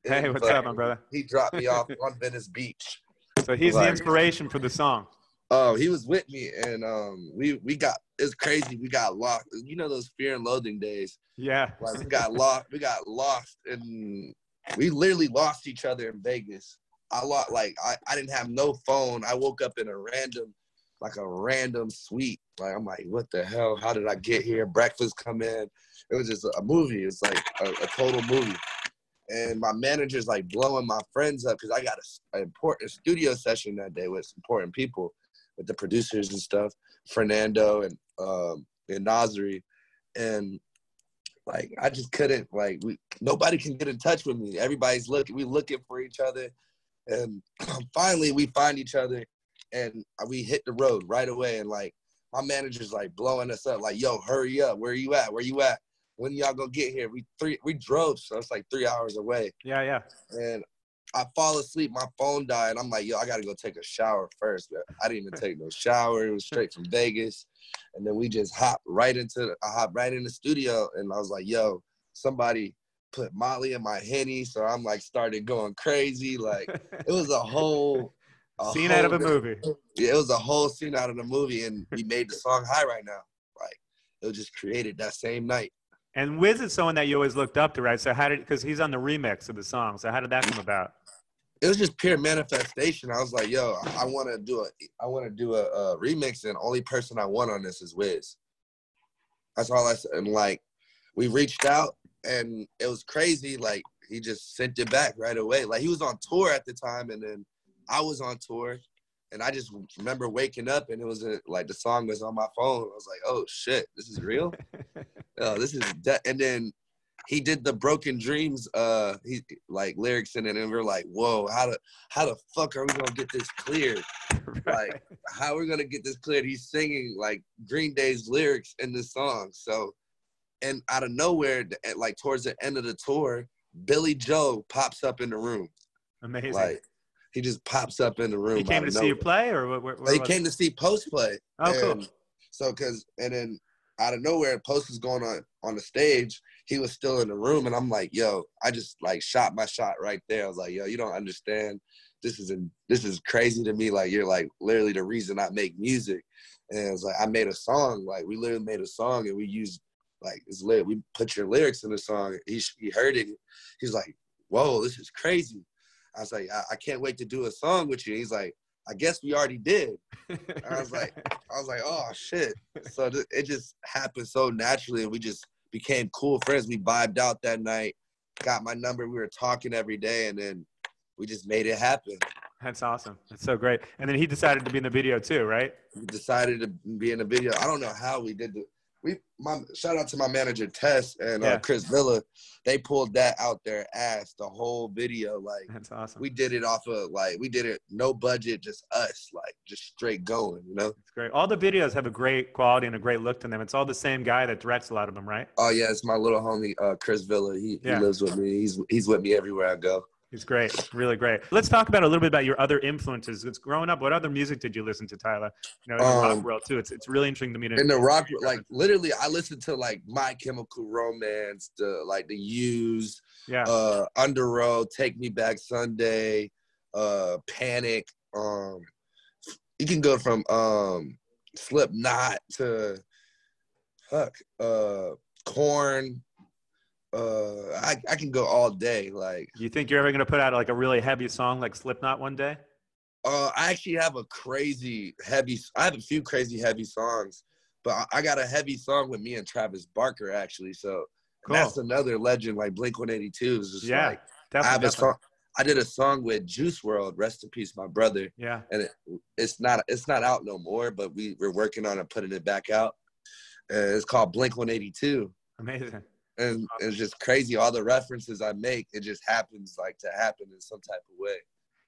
[0.04, 1.00] Hey, And, what's uh, up, my brother?
[1.12, 3.02] He dropped me off on Venice Beach.
[3.46, 5.08] So he's the inspiration for the song.
[5.52, 8.78] Oh, he was with me, and um, we we got it's crazy.
[8.78, 9.46] We got lost.
[9.52, 11.18] You know those fear and loathing days.
[11.38, 11.72] Yeah.
[11.82, 12.66] Like we got lost.
[12.72, 14.34] We got lost, and
[14.78, 16.78] we literally lost each other in Vegas.
[17.12, 19.24] I lost like I, I didn't have no phone.
[19.26, 20.54] I woke up in a random,
[21.02, 22.42] like a random suite.
[22.60, 23.78] Like I'm like, what the hell?
[23.78, 24.66] How did I get here?
[24.66, 25.70] Breakfast come in.
[26.12, 27.04] It was just a movie.
[27.04, 28.58] It's like a, a total movie.
[29.30, 33.36] And my manager's like blowing my friends up because I got a, an important studio
[33.36, 35.14] session that day with important people,
[35.58, 36.74] with the producers and stuff,
[37.08, 39.62] Fernando and um, and Nasri,
[40.18, 40.60] and
[41.46, 44.58] like I just couldn't like we nobody can get in touch with me.
[44.58, 46.50] Everybody's looking, we looking for each other,
[47.08, 47.42] and
[47.94, 49.24] finally we find each other,
[49.72, 51.60] and we hit the road right away.
[51.60, 51.94] And like
[52.34, 54.78] my manager's like blowing us up, like, "Yo, hurry up!
[54.78, 55.32] Where you at?
[55.32, 55.80] Where you at?
[56.18, 59.52] When y'all gonna get here?" We three we drove, so it's like three hours away,
[59.64, 60.00] Yeah, yeah.
[60.32, 60.64] and
[61.16, 61.90] I fall asleep.
[61.92, 62.72] My phone died.
[62.72, 64.70] And I'm like, "Yo, I gotta go take a shower first.
[64.72, 66.28] But I didn't even take no shower.
[66.28, 67.48] It was straight from Vegas,
[67.96, 71.12] and then we just hopped right into the, I hopped right in the studio, and
[71.12, 71.82] I was like, "Yo,
[72.14, 72.76] somebody."
[73.12, 76.38] Put Molly in my henny, so I'm like started going crazy.
[76.38, 78.14] Like it was a whole
[78.74, 79.56] Scene out of a movie.
[79.96, 82.66] yeah, it was a whole scene out of the movie, and we made the song
[82.70, 83.22] "High" right now.
[83.60, 83.80] Like
[84.22, 85.72] it was just created that same night.
[86.16, 88.00] And Wiz is someone that you always looked up to, right?
[88.00, 89.98] So how did because he's on the remix of the song.
[89.98, 90.94] So how did that come about?
[91.62, 93.12] It was just pure manifestation.
[93.12, 94.68] I was like, "Yo, I want to do a,
[95.02, 97.96] I want to do a, a remix, and only person I want on this is
[97.96, 98.36] Wiz."
[99.56, 100.12] That's all I said.
[100.14, 100.62] And like,
[101.16, 101.96] we reached out,
[102.26, 103.56] and it was crazy.
[103.56, 105.66] Like he just sent it back right away.
[105.66, 107.46] Like he was on tour at the time, and then
[107.90, 108.80] I was on tour,
[109.32, 112.36] and I just remember waking up, and it was a, like the song was on
[112.36, 112.84] my phone.
[112.84, 114.54] I was like, "Oh shit, this is real."
[115.40, 116.20] oh, this is de-.
[116.26, 116.72] and then
[117.28, 121.48] he did the broken dreams uh he like lyrics in it and we're like whoa
[121.48, 121.78] how the
[122.10, 124.04] how the fuck are we gonna get this cleared
[124.66, 128.94] like how are we gonna get this cleared he's singing like green day's lyrics in
[128.94, 129.92] the song so
[130.62, 133.48] and out of nowhere like towards the end of the tour
[133.86, 135.68] billie joe pops up in the room
[136.24, 136.54] Amazing.
[136.54, 136.82] like
[137.32, 139.80] he just pops up in the room he came to see you play, or where,
[139.80, 142.06] where, where he came to see post play Oh, cool.
[142.52, 143.60] so, cause, and then
[144.00, 146.42] out of nowhere, Post was going on on the stage.
[146.66, 149.66] He was still in the room, and I'm like, "Yo, I just like shot my
[149.66, 151.82] shot right there." I was like, "Yo, you don't understand.
[152.24, 153.92] This is in, this is crazy to me.
[153.92, 156.24] Like, you're like literally the reason I make music."
[156.70, 158.06] And it was like, I made a song.
[158.06, 159.82] Like, we literally made a song, and we used
[160.22, 160.86] like it's lit.
[160.86, 162.38] We put your lyrics in the song.
[162.46, 163.28] He he heard it.
[163.82, 164.16] He's like,
[164.48, 165.66] "Whoa, this is crazy."
[166.16, 168.16] I was like, I, I can't wait to do a song with you.
[168.16, 168.56] He's like,
[168.88, 169.98] I guess we already did.
[170.30, 171.14] I was like,
[171.52, 172.54] I was like, oh shit.
[172.90, 176.68] So th- it just happened so naturally, and we just became cool friends.
[176.68, 177.96] We vibed out that night,
[178.44, 179.08] got my number.
[179.08, 180.66] We were talking every day, and then
[181.18, 182.18] we just made it happen.
[182.62, 183.18] That's awesome.
[183.30, 183.82] That's so great.
[184.00, 185.74] And then he decided to be in the video too, right?
[185.96, 186.68] We decided to
[186.98, 187.52] be in the video.
[187.60, 188.66] I don't know how we did the.
[189.02, 191.54] We my shout out to my manager Tess and Yeah.
[191.54, 192.22] uh, Chris Villa.
[192.66, 194.36] They pulled that out their ass.
[194.38, 196.22] The whole video, like That's awesome.
[196.22, 199.84] we did it off of like we did it no budget, just us, like just
[199.84, 200.64] straight going.
[200.68, 200.88] You know.
[200.88, 201.32] It's great.
[201.32, 203.62] All the videos have a great quality and a great look to them.
[203.62, 205.48] It's all the same guy that directs a lot of them, right?
[205.58, 207.56] Oh yeah, it's my little homie uh, Chris Villa.
[207.56, 208.00] He, Yeah.
[208.00, 208.50] he lives with me.
[208.60, 210.04] He's he's with me everywhere I go.
[210.32, 211.42] He's great, really great.
[211.52, 213.46] Let's talk about a little bit about your other influences.
[213.46, 214.00] It's growing up.
[214.00, 215.50] What other music did you listen to, Tyla?
[215.88, 216.78] You know, in the rock Um, world too.
[216.78, 217.76] It's it's really interesting to me to.
[217.76, 222.38] In the rock, like literally, I listened to like My Chemical Romance, the like the
[222.38, 226.52] Used, yeah, uh, Underoath, Take Me Back Sunday,
[226.94, 228.08] uh, Panic.
[228.36, 228.82] Um,
[229.80, 231.18] you can go from um,
[231.56, 233.02] Slipknot to
[234.12, 235.12] fuck, uh,
[235.46, 236.22] Korn.
[237.12, 239.10] Uh, I I can go all day.
[239.10, 242.20] Like, You think you're ever gonna put out like a really heavy song like Slipknot
[242.20, 242.58] one day?
[243.26, 245.60] uh, I actually have a crazy heavy.
[245.76, 247.44] I have a few crazy heavy songs,
[247.84, 250.74] but I, I got a heavy song with me and Travis Barker actually.
[250.74, 251.06] So
[251.48, 251.56] Cool.
[251.56, 252.58] that's another legend.
[252.58, 254.70] Like Blink One Eighty Two is just Yeah, like I definitely.
[254.72, 255.16] have a song.
[255.58, 257.14] I did a song with Juice WRLD.
[257.18, 258.30] Rest in peace, my brother.
[258.38, 258.62] Yeah.
[258.72, 258.92] and it,
[259.36, 262.46] it's not it's not out no more but we we're working on it putting it
[262.46, 262.96] back out
[263.74, 266.02] uh, it's called blink 182 Amazing.
[266.40, 270.10] And uh, it's just crazy all the references i make it just happens like to
[270.18, 271.36] happen in some type of way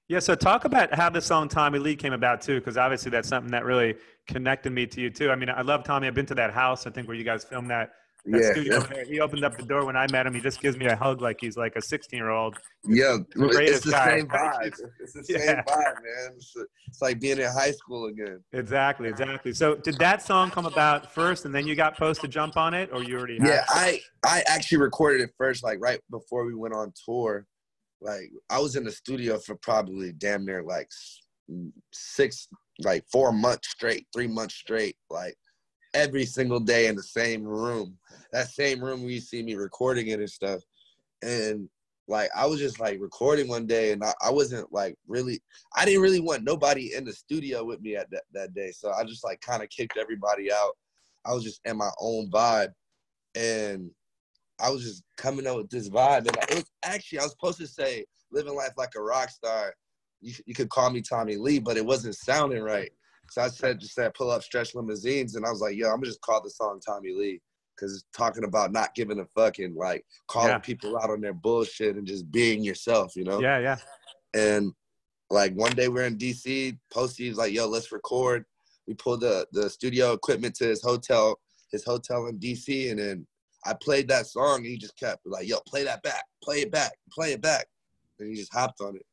[0.08, 3.28] Yeah, so talk about how the song Tommy Lee came about too, because obviously that's
[3.28, 3.94] something that really
[4.26, 5.30] connected me to you too.
[5.30, 6.06] I mean, I love Tommy.
[6.06, 7.92] I've been to that house, I think, where you guys filmed that,
[8.24, 8.80] that yeah studio.
[8.80, 9.04] there.
[9.04, 10.34] He opened up the door when I met him.
[10.34, 12.56] He just gives me a hug like he's like a 16 year old.
[12.86, 14.18] yeah it's the guy.
[14.18, 15.62] same vibe it's the same Yeah.
[15.64, 16.54] vibe man it's,
[16.86, 19.52] it's like being in high school again Exactly, exactly.
[19.52, 22.74] So did that song come about first, and then you got Post to jump on
[22.74, 23.38] it, or you already?
[23.40, 23.64] Had yeah it?
[23.70, 27.46] i i actually recorded it first like right before we went on tour
[28.00, 30.88] like i was in the studio for probably damn near like
[31.92, 32.48] six
[32.80, 35.36] like four months straight three months straight like
[35.94, 37.98] every single day in the same room.
[38.32, 40.60] That same room where you see me recording it and stuff.
[41.22, 41.68] And
[42.08, 45.40] like i was just like recording one day and i, I wasn't like really
[45.76, 48.72] i didn't really want nobody in the studio with me at that, that day.
[48.72, 50.72] So i just like kind of kicked everybody out.
[51.24, 52.72] I was just in my own vibe.
[53.34, 53.90] And
[54.60, 57.58] I was just coming up with this vibe, and it was actually I was supposed
[57.58, 59.74] to say "living life like a rock star."
[60.20, 62.92] You, you could call me Tommy Lee, but it wasn't sounding right.
[63.32, 65.96] So I said just said pull up stretch limousines, and I was like, "Yo, I'm
[65.96, 67.40] gonna just call the song Tommy Lee."
[67.80, 70.58] Cause it's talking about not giving a fucking like calling Yeah.
[70.58, 73.40] people out on their bullshit and just being yourself, you know?
[73.40, 73.78] yeah, yeah.
[74.34, 74.74] And
[75.30, 78.44] like one day we're in DC, Posty's like, yo, let's record.
[78.86, 81.40] We pulled the the studio equipment to his hotel,
[81.72, 83.26] his hotel in DC, and then
[83.64, 86.70] I played that song and he just kept like, yo, play that back, play it
[86.70, 87.66] back, play it back.
[88.18, 89.06] And he just hopped on it.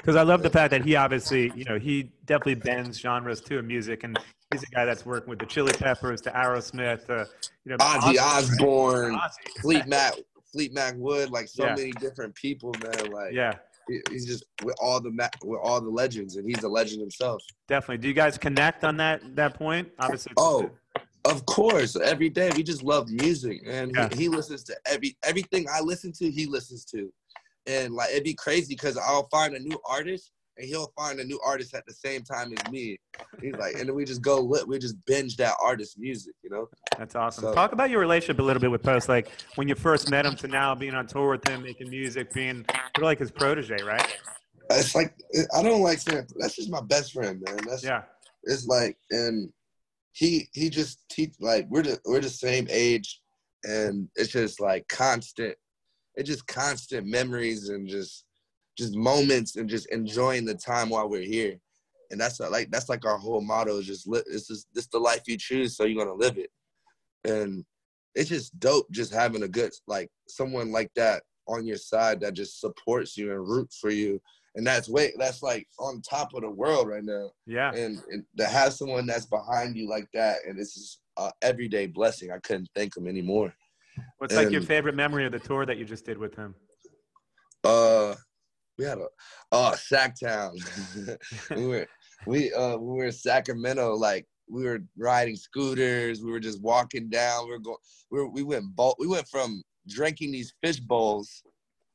[0.00, 3.58] Because I love the fact that he obviously, you know, he definitely bends genres too
[3.58, 4.18] in music, and
[4.50, 7.26] he's a guy that's working with the Chili Peppers, to Aerosmith, uh,
[7.64, 9.60] you know, Ozzy Ozzy- Osbourne, Ozzy.
[9.60, 10.14] Fleet Mac,
[10.52, 11.74] Fleet Mac Wood, like so Yeah.
[11.74, 13.12] many different people, man.
[13.12, 13.56] Like Yeah,
[14.10, 15.10] he's just with all the
[15.44, 17.42] with all the legends, and he's a legend himself.
[17.68, 17.98] definitely.
[17.98, 19.90] Do you guys connect on that that point?
[19.98, 20.32] Obviously.
[20.38, 20.70] Oh,
[21.26, 21.94] of course.
[21.94, 24.08] Every day we just love music, and Yeah.
[24.12, 26.30] he, he listens to every everything I listen to.
[26.30, 27.12] He listens to,
[27.66, 31.24] and like it'd be crazy because I'll find a new artist, and he'll find a
[31.24, 32.98] new artist at the same time as me.
[33.40, 34.66] He's like, and then we just go lit.
[34.66, 36.68] We just binge that artist's music, you know.
[36.98, 37.44] That's awesome.
[37.44, 40.26] So- Talk about your relationship a little bit with Post, like when you first met
[40.26, 43.30] him to now being on tour with him, making music, being sort of like his
[43.30, 44.18] protege, right?
[44.70, 45.14] It's like
[45.56, 47.58] I don't like saying that's just my best friend, man.
[47.66, 48.02] That's Yeah.
[48.44, 49.50] it's like and
[50.12, 53.20] he he just teach like we're the we're the same age
[53.64, 55.56] and it's just like constant
[56.20, 58.26] it's just constant memories and just
[58.76, 61.58] just moments and just enjoying the time while we're here.
[62.10, 64.90] And that's like that's like our whole motto is just li- it's just this is
[64.90, 66.50] the life you choose so you're gonna live it.
[67.24, 67.64] And
[68.14, 72.34] it's just dope just having a good like someone like that on your side that
[72.34, 74.20] just supports you and roots for you.
[74.56, 77.30] And that's way that's like on top of the world right now.
[77.46, 77.72] Yeah.
[77.72, 81.86] and, and to have someone that's behind you like that and it's just a everyday
[81.86, 82.30] blessing.
[82.30, 83.54] I couldn't thank him anymore
[84.18, 86.54] What's like your favorite memory of the tour that you just did with him?
[87.64, 88.14] uh
[88.78, 89.06] we had a
[89.52, 90.52] oh sacktown
[91.56, 91.86] we were
[92.26, 97.08] we uh we were in sacramento like we were riding scooters we were just walking
[97.10, 97.76] down we were going
[98.10, 101.42] we, were, we went bowl, we went from drinking these fish bowls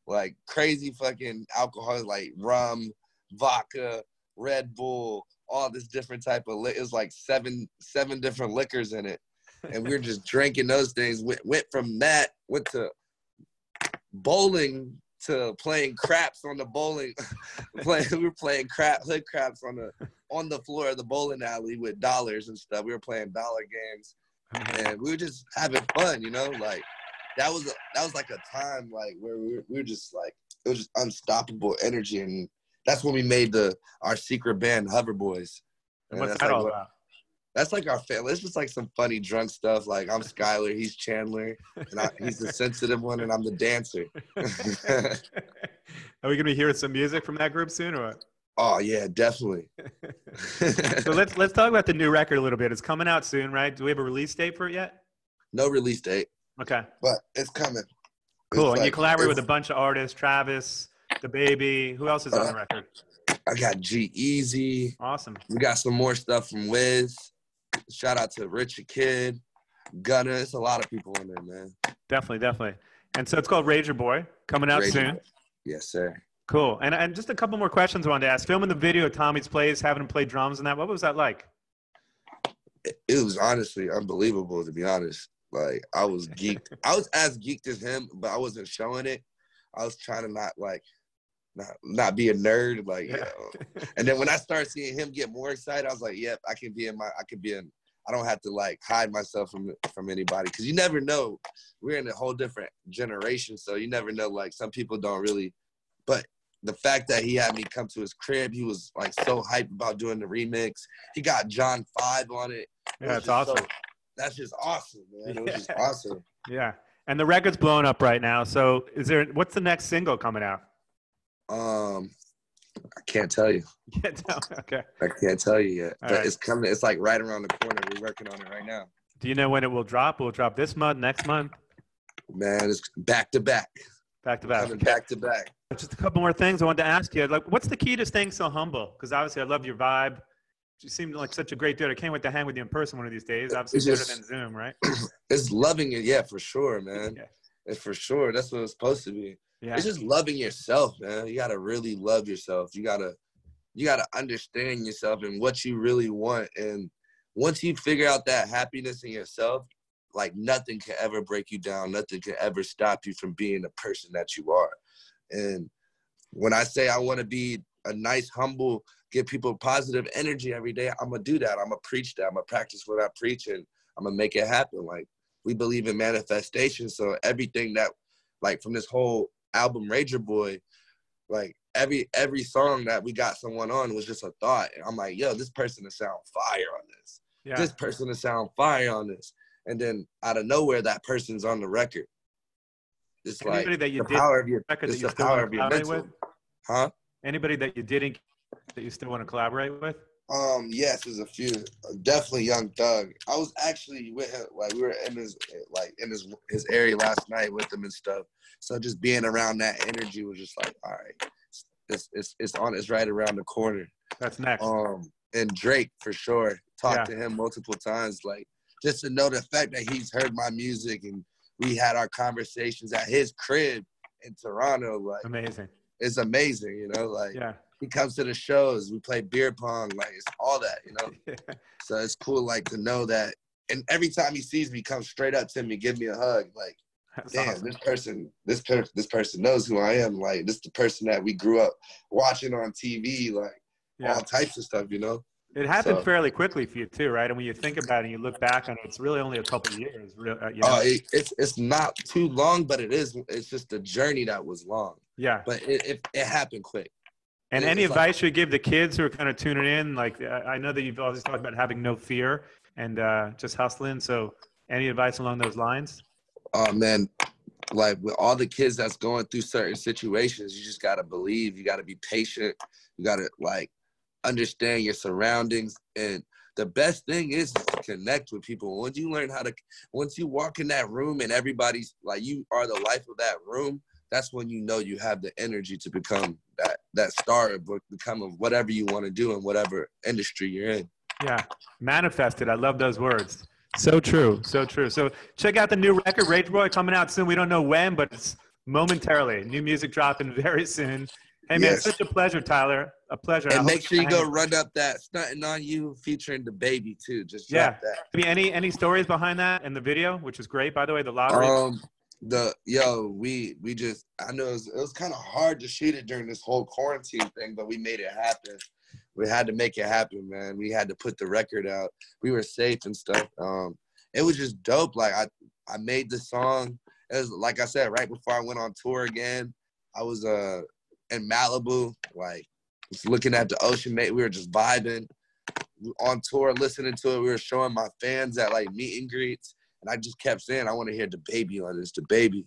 [0.07, 2.91] like crazy fucking alcohol like rum
[3.33, 4.03] vodka
[4.37, 8.93] red bull all this different type of li- it was like seven seven different liquors
[8.93, 9.19] in it
[9.71, 11.23] and we were just drinking those things.
[11.23, 12.89] Went, went from that went to
[14.13, 17.13] bowling to playing craps on the bowling
[17.81, 19.91] playing we were playing crap hood craps on the
[20.29, 22.85] on the floor of the bowling alley with dollars and stuff.
[22.85, 24.15] We were playing dollar games.
[24.53, 24.83] Uh-huh.
[24.85, 26.83] And we were just having fun you know like
[27.37, 30.13] that was a, that was like a time like where we were, we were just
[30.13, 30.33] like
[30.65, 32.19] it was just unstoppable energy.
[32.19, 32.47] And
[32.85, 35.61] that's when we made the our secret band hover boys.
[36.11, 36.87] And And what's that like all what- about?
[37.55, 38.33] That's like our family.
[38.33, 39.87] It's just like some funny drunk stuff.
[39.87, 44.05] Like I'm Skylar, he's Chandler, and I, he's the sensitive one, and I'm the dancer.
[46.23, 48.25] Are we gonna be hearing some music from that group soon, or what?
[48.57, 49.69] oh yeah, definitely.
[51.01, 52.71] so let's let's talk about the new record a little bit.
[52.71, 53.73] It's coming out soon, right?
[53.75, 55.03] Do we have a release date for it yet?
[55.53, 56.27] no release date,
[56.61, 57.83] Okay, but it's coming.
[58.51, 58.71] cool.
[58.73, 60.89] It's and you collaborate with a bunch of artists: Travis,
[61.21, 61.95] DaBaby.
[61.95, 62.85] Who else is on the Uh, record?
[63.47, 64.97] I got G Easy.
[64.99, 65.37] Awesome.
[65.49, 67.15] We got some more stuff from Wiz.
[67.91, 69.39] Shout out to Rich the Kid.
[70.01, 70.31] Gunna.
[70.31, 71.73] It's a lot of people in there, man.
[72.09, 72.77] Definitely, definitely.
[73.17, 75.15] And so it's called Rager Boy, coming out Rager soon.
[75.15, 75.21] Boy.
[75.65, 76.15] Yes, sir.
[76.47, 76.79] Cool.
[76.81, 78.47] And and just a couple more questions I wanted to ask.
[78.47, 81.15] Filming the video of Tommy's plays, having him play drums and that, what was that
[81.15, 81.47] like?
[82.83, 85.29] It was honestly unbelievable, to be honest.
[85.51, 86.67] Like I was geeked.
[86.83, 89.23] I was as geeked as him, but I wasn't showing it.
[89.75, 90.83] I was trying to not like
[91.55, 93.83] not not be a nerd, like you uh, know.
[93.97, 96.53] And then when I started seeing him get more excited, I was like, "Yep, I
[96.53, 97.07] can be in my.
[97.07, 97.71] I can be in.
[98.07, 101.39] I don't have to like hide myself from from anybody because you never know.
[101.81, 104.27] We're in a whole different generation, so you never know.
[104.27, 105.53] Like some people don't really,
[106.05, 106.25] but
[106.63, 109.71] the fact that he had me come to his crib, he was like so hyped
[109.71, 110.81] about doing the remix.
[111.13, 112.67] He got John Five on it.
[112.99, 113.65] Yeah, it's just so- awesome.
[114.17, 115.37] that's just awesome, man.
[115.37, 116.23] It was just awesome.
[116.49, 116.73] Yeah.
[117.07, 118.43] And the record's blowing up right now.
[118.43, 120.61] So is there what's the next single coming out?
[121.49, 122.09] Um,
[122.97, 123.63] I can't tell you.
[124.01, 124.39] Can't tell.
[124.59, 124.81] Okay.
[125.01, 126.25] I can't tell you yet, All but right.
[126.25, 126.71] it's coming.
[126.71, 127.79] It's like right around the corner.
[127.93, 128.85] We're working on it right now.
[129.19, 130.19] Do you know when it will drop?
[130.19, 131.51] Will it drop this month, next month?
[132.33, 133.69] Man, it's back to back.
[134.23, 134.63] Back to back.
[134.63, 135.51] Coming back to back.
[135.77, 137.27] Just a couple more things I wanted to ask you.
[137.27, 138.93] Like, what's the key to staying so humble?
[138.97, 140.17] Because obviously, I love your vibe.
[140.81, 141.89] You seem like such a great dude.
[141.91, 143.53] I can't wait to hang with you in person one of these days.
[143.53, 144.73] Obviously, It's better just- than Zoom, right?
[145.29, 147.15] It's loving it, yeah, for sure, man.
[147.17, 147.23] Yeah.
[147.65, 148.31] It's for sure.
[148.33, 149.37] That's what it's supposed to be.
[149.61, 149.75] Yeah.
[149.75, 151.27] It's just loving yourself, man.
[151.27, 152.75] You gotta really love yourself.
[152.75, 153.13] You gotta,
[153.73, 156.49] you gotta understand yourself and what you really want.
[156.55, 156.89] And
[157.35, 159.65] once you figure out that happiness in yourself,
[160.13, 161.91] like nothing can ever break you down.
[161.91, 164.71] Nothing can ever stop you from being the person that you are.
[165.31, 165.69] And
[166.31, 170.73] when I say I want to be a nice, humble, give people positive energy every
[170.73, 171.57] day, I'm gonna do that.
[171.59, 172.25] I'm gonna preach that.
[172.25, 173.65] I'm gonna practice what I preach, and
[173.97, 174.85] I'm gonna make it happen.
[174.85, 175.07] Like
[175.43, 177.91] we believe in manifestation, so everything that,
[178.41, 180.59] like from this whole album, Rager Boy,
[181.29, 184.69] like every every song that we got someone on was just a thought.
[184.75, 187.21] And I'm like, yo, this person to sound fire on this.
[187.43, 187.55] yeah.
[187.55, 189.33] This person to sound fire on this.
[189.65, 192.05] And then out of nowhere, that person's on the record.
[193.23, 195.53] It's Anybody like that you the did power of your, it's you the power of
[195.53, 195.89] your mental.
[195.89, 196.05] with?
[196.67, 196.91] Huh?
[197.23, 198.19] Anybody that you didn't
[198.75, 199.95] that you still want to collaborate with?
[200.33, 201.51] Um, yes, there's a few.
[202.01, 203.09] Definitely Young Thug.
[203.27, 205.37] I was actually with him, like we were in his
[205.71, 208.25] like in his his area last night with him and stuff.
[208.59, 211.29] So just being around that energy was just like, all right,
[211.89, 213.87] it's it's it's on it's right around the corner.
[214.19, 214.63] That's next.
[214.63, 216.57] Um, and Drake for sure.
[216.81, 217.15] Talked Yeah.
[217.17, 218.47] to him multiple times, like
[218.83, 221.23] just to know the fact that he's heard my music and
[221.59, 223.83] we had our conversations at his crib
[224.23, 224.97] in Toronto.
[224.99, 225.67] Like Amazing.
[225.99, 227.05] it's amazing, you know.
[227.07, 227.53] Like Yeah.
[227.85, 231.35] He comes to the shows, we play beer pong, like it's all that, you know.
[231.83, 233.35] So it's cool, like to know that.
[233.69, 236.45] And every time he sees me, come straight up to me, give me a hug.
[236.55, 236.75] Like,
[237.15, 237.63] That's damn, awesome.
[237.67, 240.19] this person, this per- this person knows who I am.
[240.19, 241.73] Like, this is the person that we grew up
[242.09, 243.31] watching on TV.
[243.31, 243.61] Like,
[243.99, 244.15] Yeah.
[244.15, 245.23] all types of stuff, you know.
[245.55, 247.29] It happened So- fairly quickly for you too, right?
[247.29, 249.37] And when you think about it and you look back on it, it's really only
[249.37, 250.13] a couple of years.
[250.17, 250.67] Real, uh, you know?
[250.69, 253.15] Oh, it, it's it's not too long, but it is.
[253.29, 255.43] It's just a journey that was long, yeah.
[255.45, 256.89] but it it, it happened quick.
[257.55, 259.95] And any like- advice you give the kids who are kind of tuning in?
[259.95, 262.45] Like, I know that you've always talked about having no fear
[262.77, 263.99] and uh, just hustling.
[263.99, 264.33] So,
[264.69, 266.01] any advice along those lines?
[266.55, 267.09] oh man
[267.73, 271.57] like with all the kids that's going through certain situations you just got to believe
[271.57, 272.55] you got to be patient
[272.97, 273.69] you got to like
[274.23, 276.23] understand your surroundings and
[276.55, 279.53] the best thing is, is to connect with people once you learn how to
[279.91, 283.35] once you walk in that room and everybody's like you are the life of that
[283.45, 287.79] room that's when you know you have the energy to become that that star but
[287.89, 290.89] become of whatever you want to do in whatever industry you're in
[291.23, 291.43] Yeah,
[291.79, 292.49] manifested.
[292.49, 293.45] I love those words.
[293.77, 294.39] So true.
[294.43, 294.89] So true.
[294.89, 297.25] So check out the new record, Rage Boy, coming out soon.
[297.25, 298.37] We don't know when, but it's
[298.67, 299.43] momentarily.
[299.43, 301.07] New music dropping very soon.
[301.49, 301.83] Hey man, Yes.
[301.83, 302.87] such a pleasure, Tyla.
[303.11, 303.49] A pleasure.
[303.49, 306.97] I and hope make sure you go run up that stunting on you featuring DaBaby
[307.05, 307.71] too just Yeah.
[307.71, 310.85] drop that Maybe any any stories behind that in the video, which is great, by
[310.85, 311.03] the way.
[311.03, 311.47] The lottery.
[311.47, 311.81] Um,
[312.21, 315.95] the yo, we we just I know it was, was kind of hard to shoot
[315.95, 318.57] it during this whole quarantine thing, but we made it happen.
[319.15, 320.57] We had to make it happen, man.
[320.57, 321.91] We had to put the record out.
[322.21, 323.27] We were safe and stuff.
[323.39, 323.77] Um,
[324.13, 324.95] it was just dope.
[324.95, 325.27] Like I
[325.67, 326.79] I made the song.
[327.11, 329.53] It was like I said right before I went on tour again.
[329.95, 330.61] I was uh
[331.11, 332.45] in Malibu, like
[332.91, 334.13] just looking at the ocean, mate.
[334.13, 335.07] We were just vibing
[335.99, 337.19] on tour, listening to it.
[337.19, 339.55] We were showing my fans at like meet and greets.
[339.85, 342.43] And I just kept saying, I want to hear DaBaby on this, DaBaby.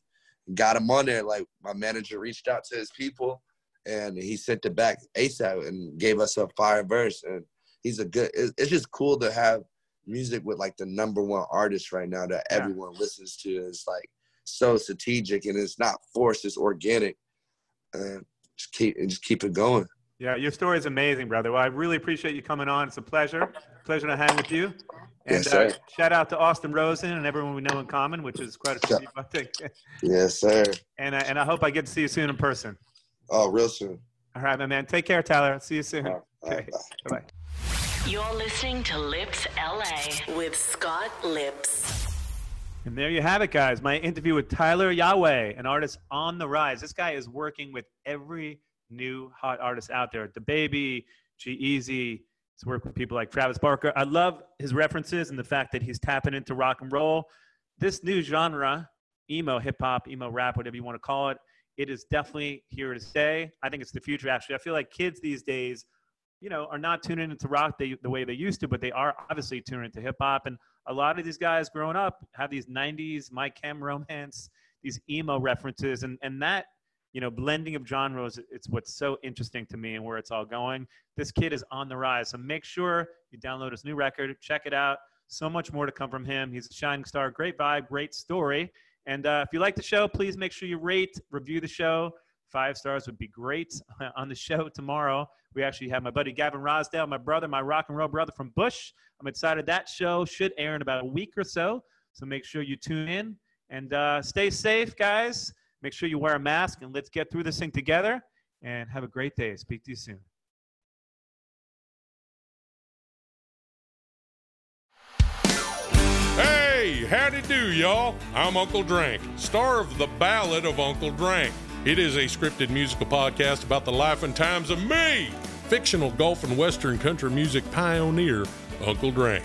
[0.46, 1.22] And got him on there.
[1.22, 3.42] Like my manager reached out to his people
[3.86, 7.22] and he sent it back ASAP and gave us a fire verse.
[7.22, 7.44] And
[7.82, 9.62] he's a good, it's just cool to have
[10.06, 12.56] music with like the number one artist right now that Yeah.
[12.56, 13.50] everyone listens to.
[13.50, 14.08] It's like
[14.44, 17.16] so strategic and it's not forced, it's organic.
[17.94, 18.24] And
[18.56, 19.86] just keep, and just keep it going.
[20.18, 21.52] Yeah, your story is amazing, brother.
[21.52, 22.88] Well, I really appreciate you coming on.
[22.88, 23.52] It's a pleasure.
[23.84, 24.74] Pleasure to hang with you.
[25.26, 28.40] And Yes, uh, shout out to Austin Rosen and everyone we know in common, which
[28.40, 29.50] is quite a few Shout- I think.
[30.02, 30.64] Yes, sir.
[30.98, 32.76] And, uh, and I hope I get to see you soon in person.
[33.30, 33.98] Oh, real soon.
[34.34, 34.86] All right, my man.
[34.86, 35.60] Take care, Tyla.
[35.60, 36.06] See you soon.
[36.06, 36.70] All right, all right, Okay.
[37.04, 37.10] bye.
[37.20, 38.10] Bye-bye.
[38.10, 42.06] You're listening to Lipps LA with Scott Lipps.
[42.86, 43.82] And there you have it, guys.
[43.82, 46.80] My interview with Tyla Yaweh, an artist on the rise.
[46.80, 48.60] This guy is working with every
[48.90, 50.28] new hot artist out there.
[50.28, 51.04] DaBaby,
[51.38, 52.24] G Easy.
[52.56, 53.92] He's worked with people like Travis Barker.
[53.94, 57.24] I love his references and the fact that he's tapping into rock and roll.
[57.78, 58.88] This new genre,
[59.30, 61.38] emo, hip hop, emo rap, whatever you want to call it,
[61.76, 63.52] it is definitely here to stay.
[63.62, 64.56] I think it's the future, actually.
[64.56, 65.86] I feel like kids these days,
[66.40, 68.90] you know, are not tuning into rock they, the way they used to, but they
[68.90, 70.46] are obviously tuning into hip hop.
[70.46, 70.58] And
[70.88, 74.50] a lot of these guys growing up have these 90s My Chem romance,
[74.82, 76.66] these emo references, and, and that,
[77.12, 80.44] you know, blending of genres, it's what's so interesting to me and where it's all
[80.44, 80.86] going.
[81.16, 82.30] This kid is on the rise.
[82.30, 84.98] So make sure you download his new record, check it out.
[85.26, 86.52] So much more to come from him.
[86.52, 88.70] He's a shining star, great vibe, great story.
[89.06, 92.12] And uh, if you like the show, please make sure you rate, review the show.
[92.50, 93.72] Five stars would be great
[94.16, 95.28] on the show tomorrow.
[95.54, 98.50] We actually have my buddy Gavin Rossdale, my brother, my rock and roll brother from
[98.54, 98.92] Bush.
[99.20, 99.66] I'm excited.
[99.66, 101.82] That show should air in about a week or so.
[102.12, 103.36] So make sure you tune in
[103.70, 105.52] and uh, stay safe, guys.
[105.82, 108.22] Make sure you wear a mask and let's get through this thing together.
[108.62, 109.54] And have a great day.
[109.54, 110.18] Speak to you soon.
[116.34, 118.16] Hey, howdy do, y'all.
[118.34, 121.52] I'm Uncle Drank, star of The Ballad of Uncle Drank.
[121.84, 125.30] It is a scripted musical podcast about the life and times of me,
[125.68, 128.44] fictional golf and western country music pioneer,
[128.84, 129.44] Uncle Drank.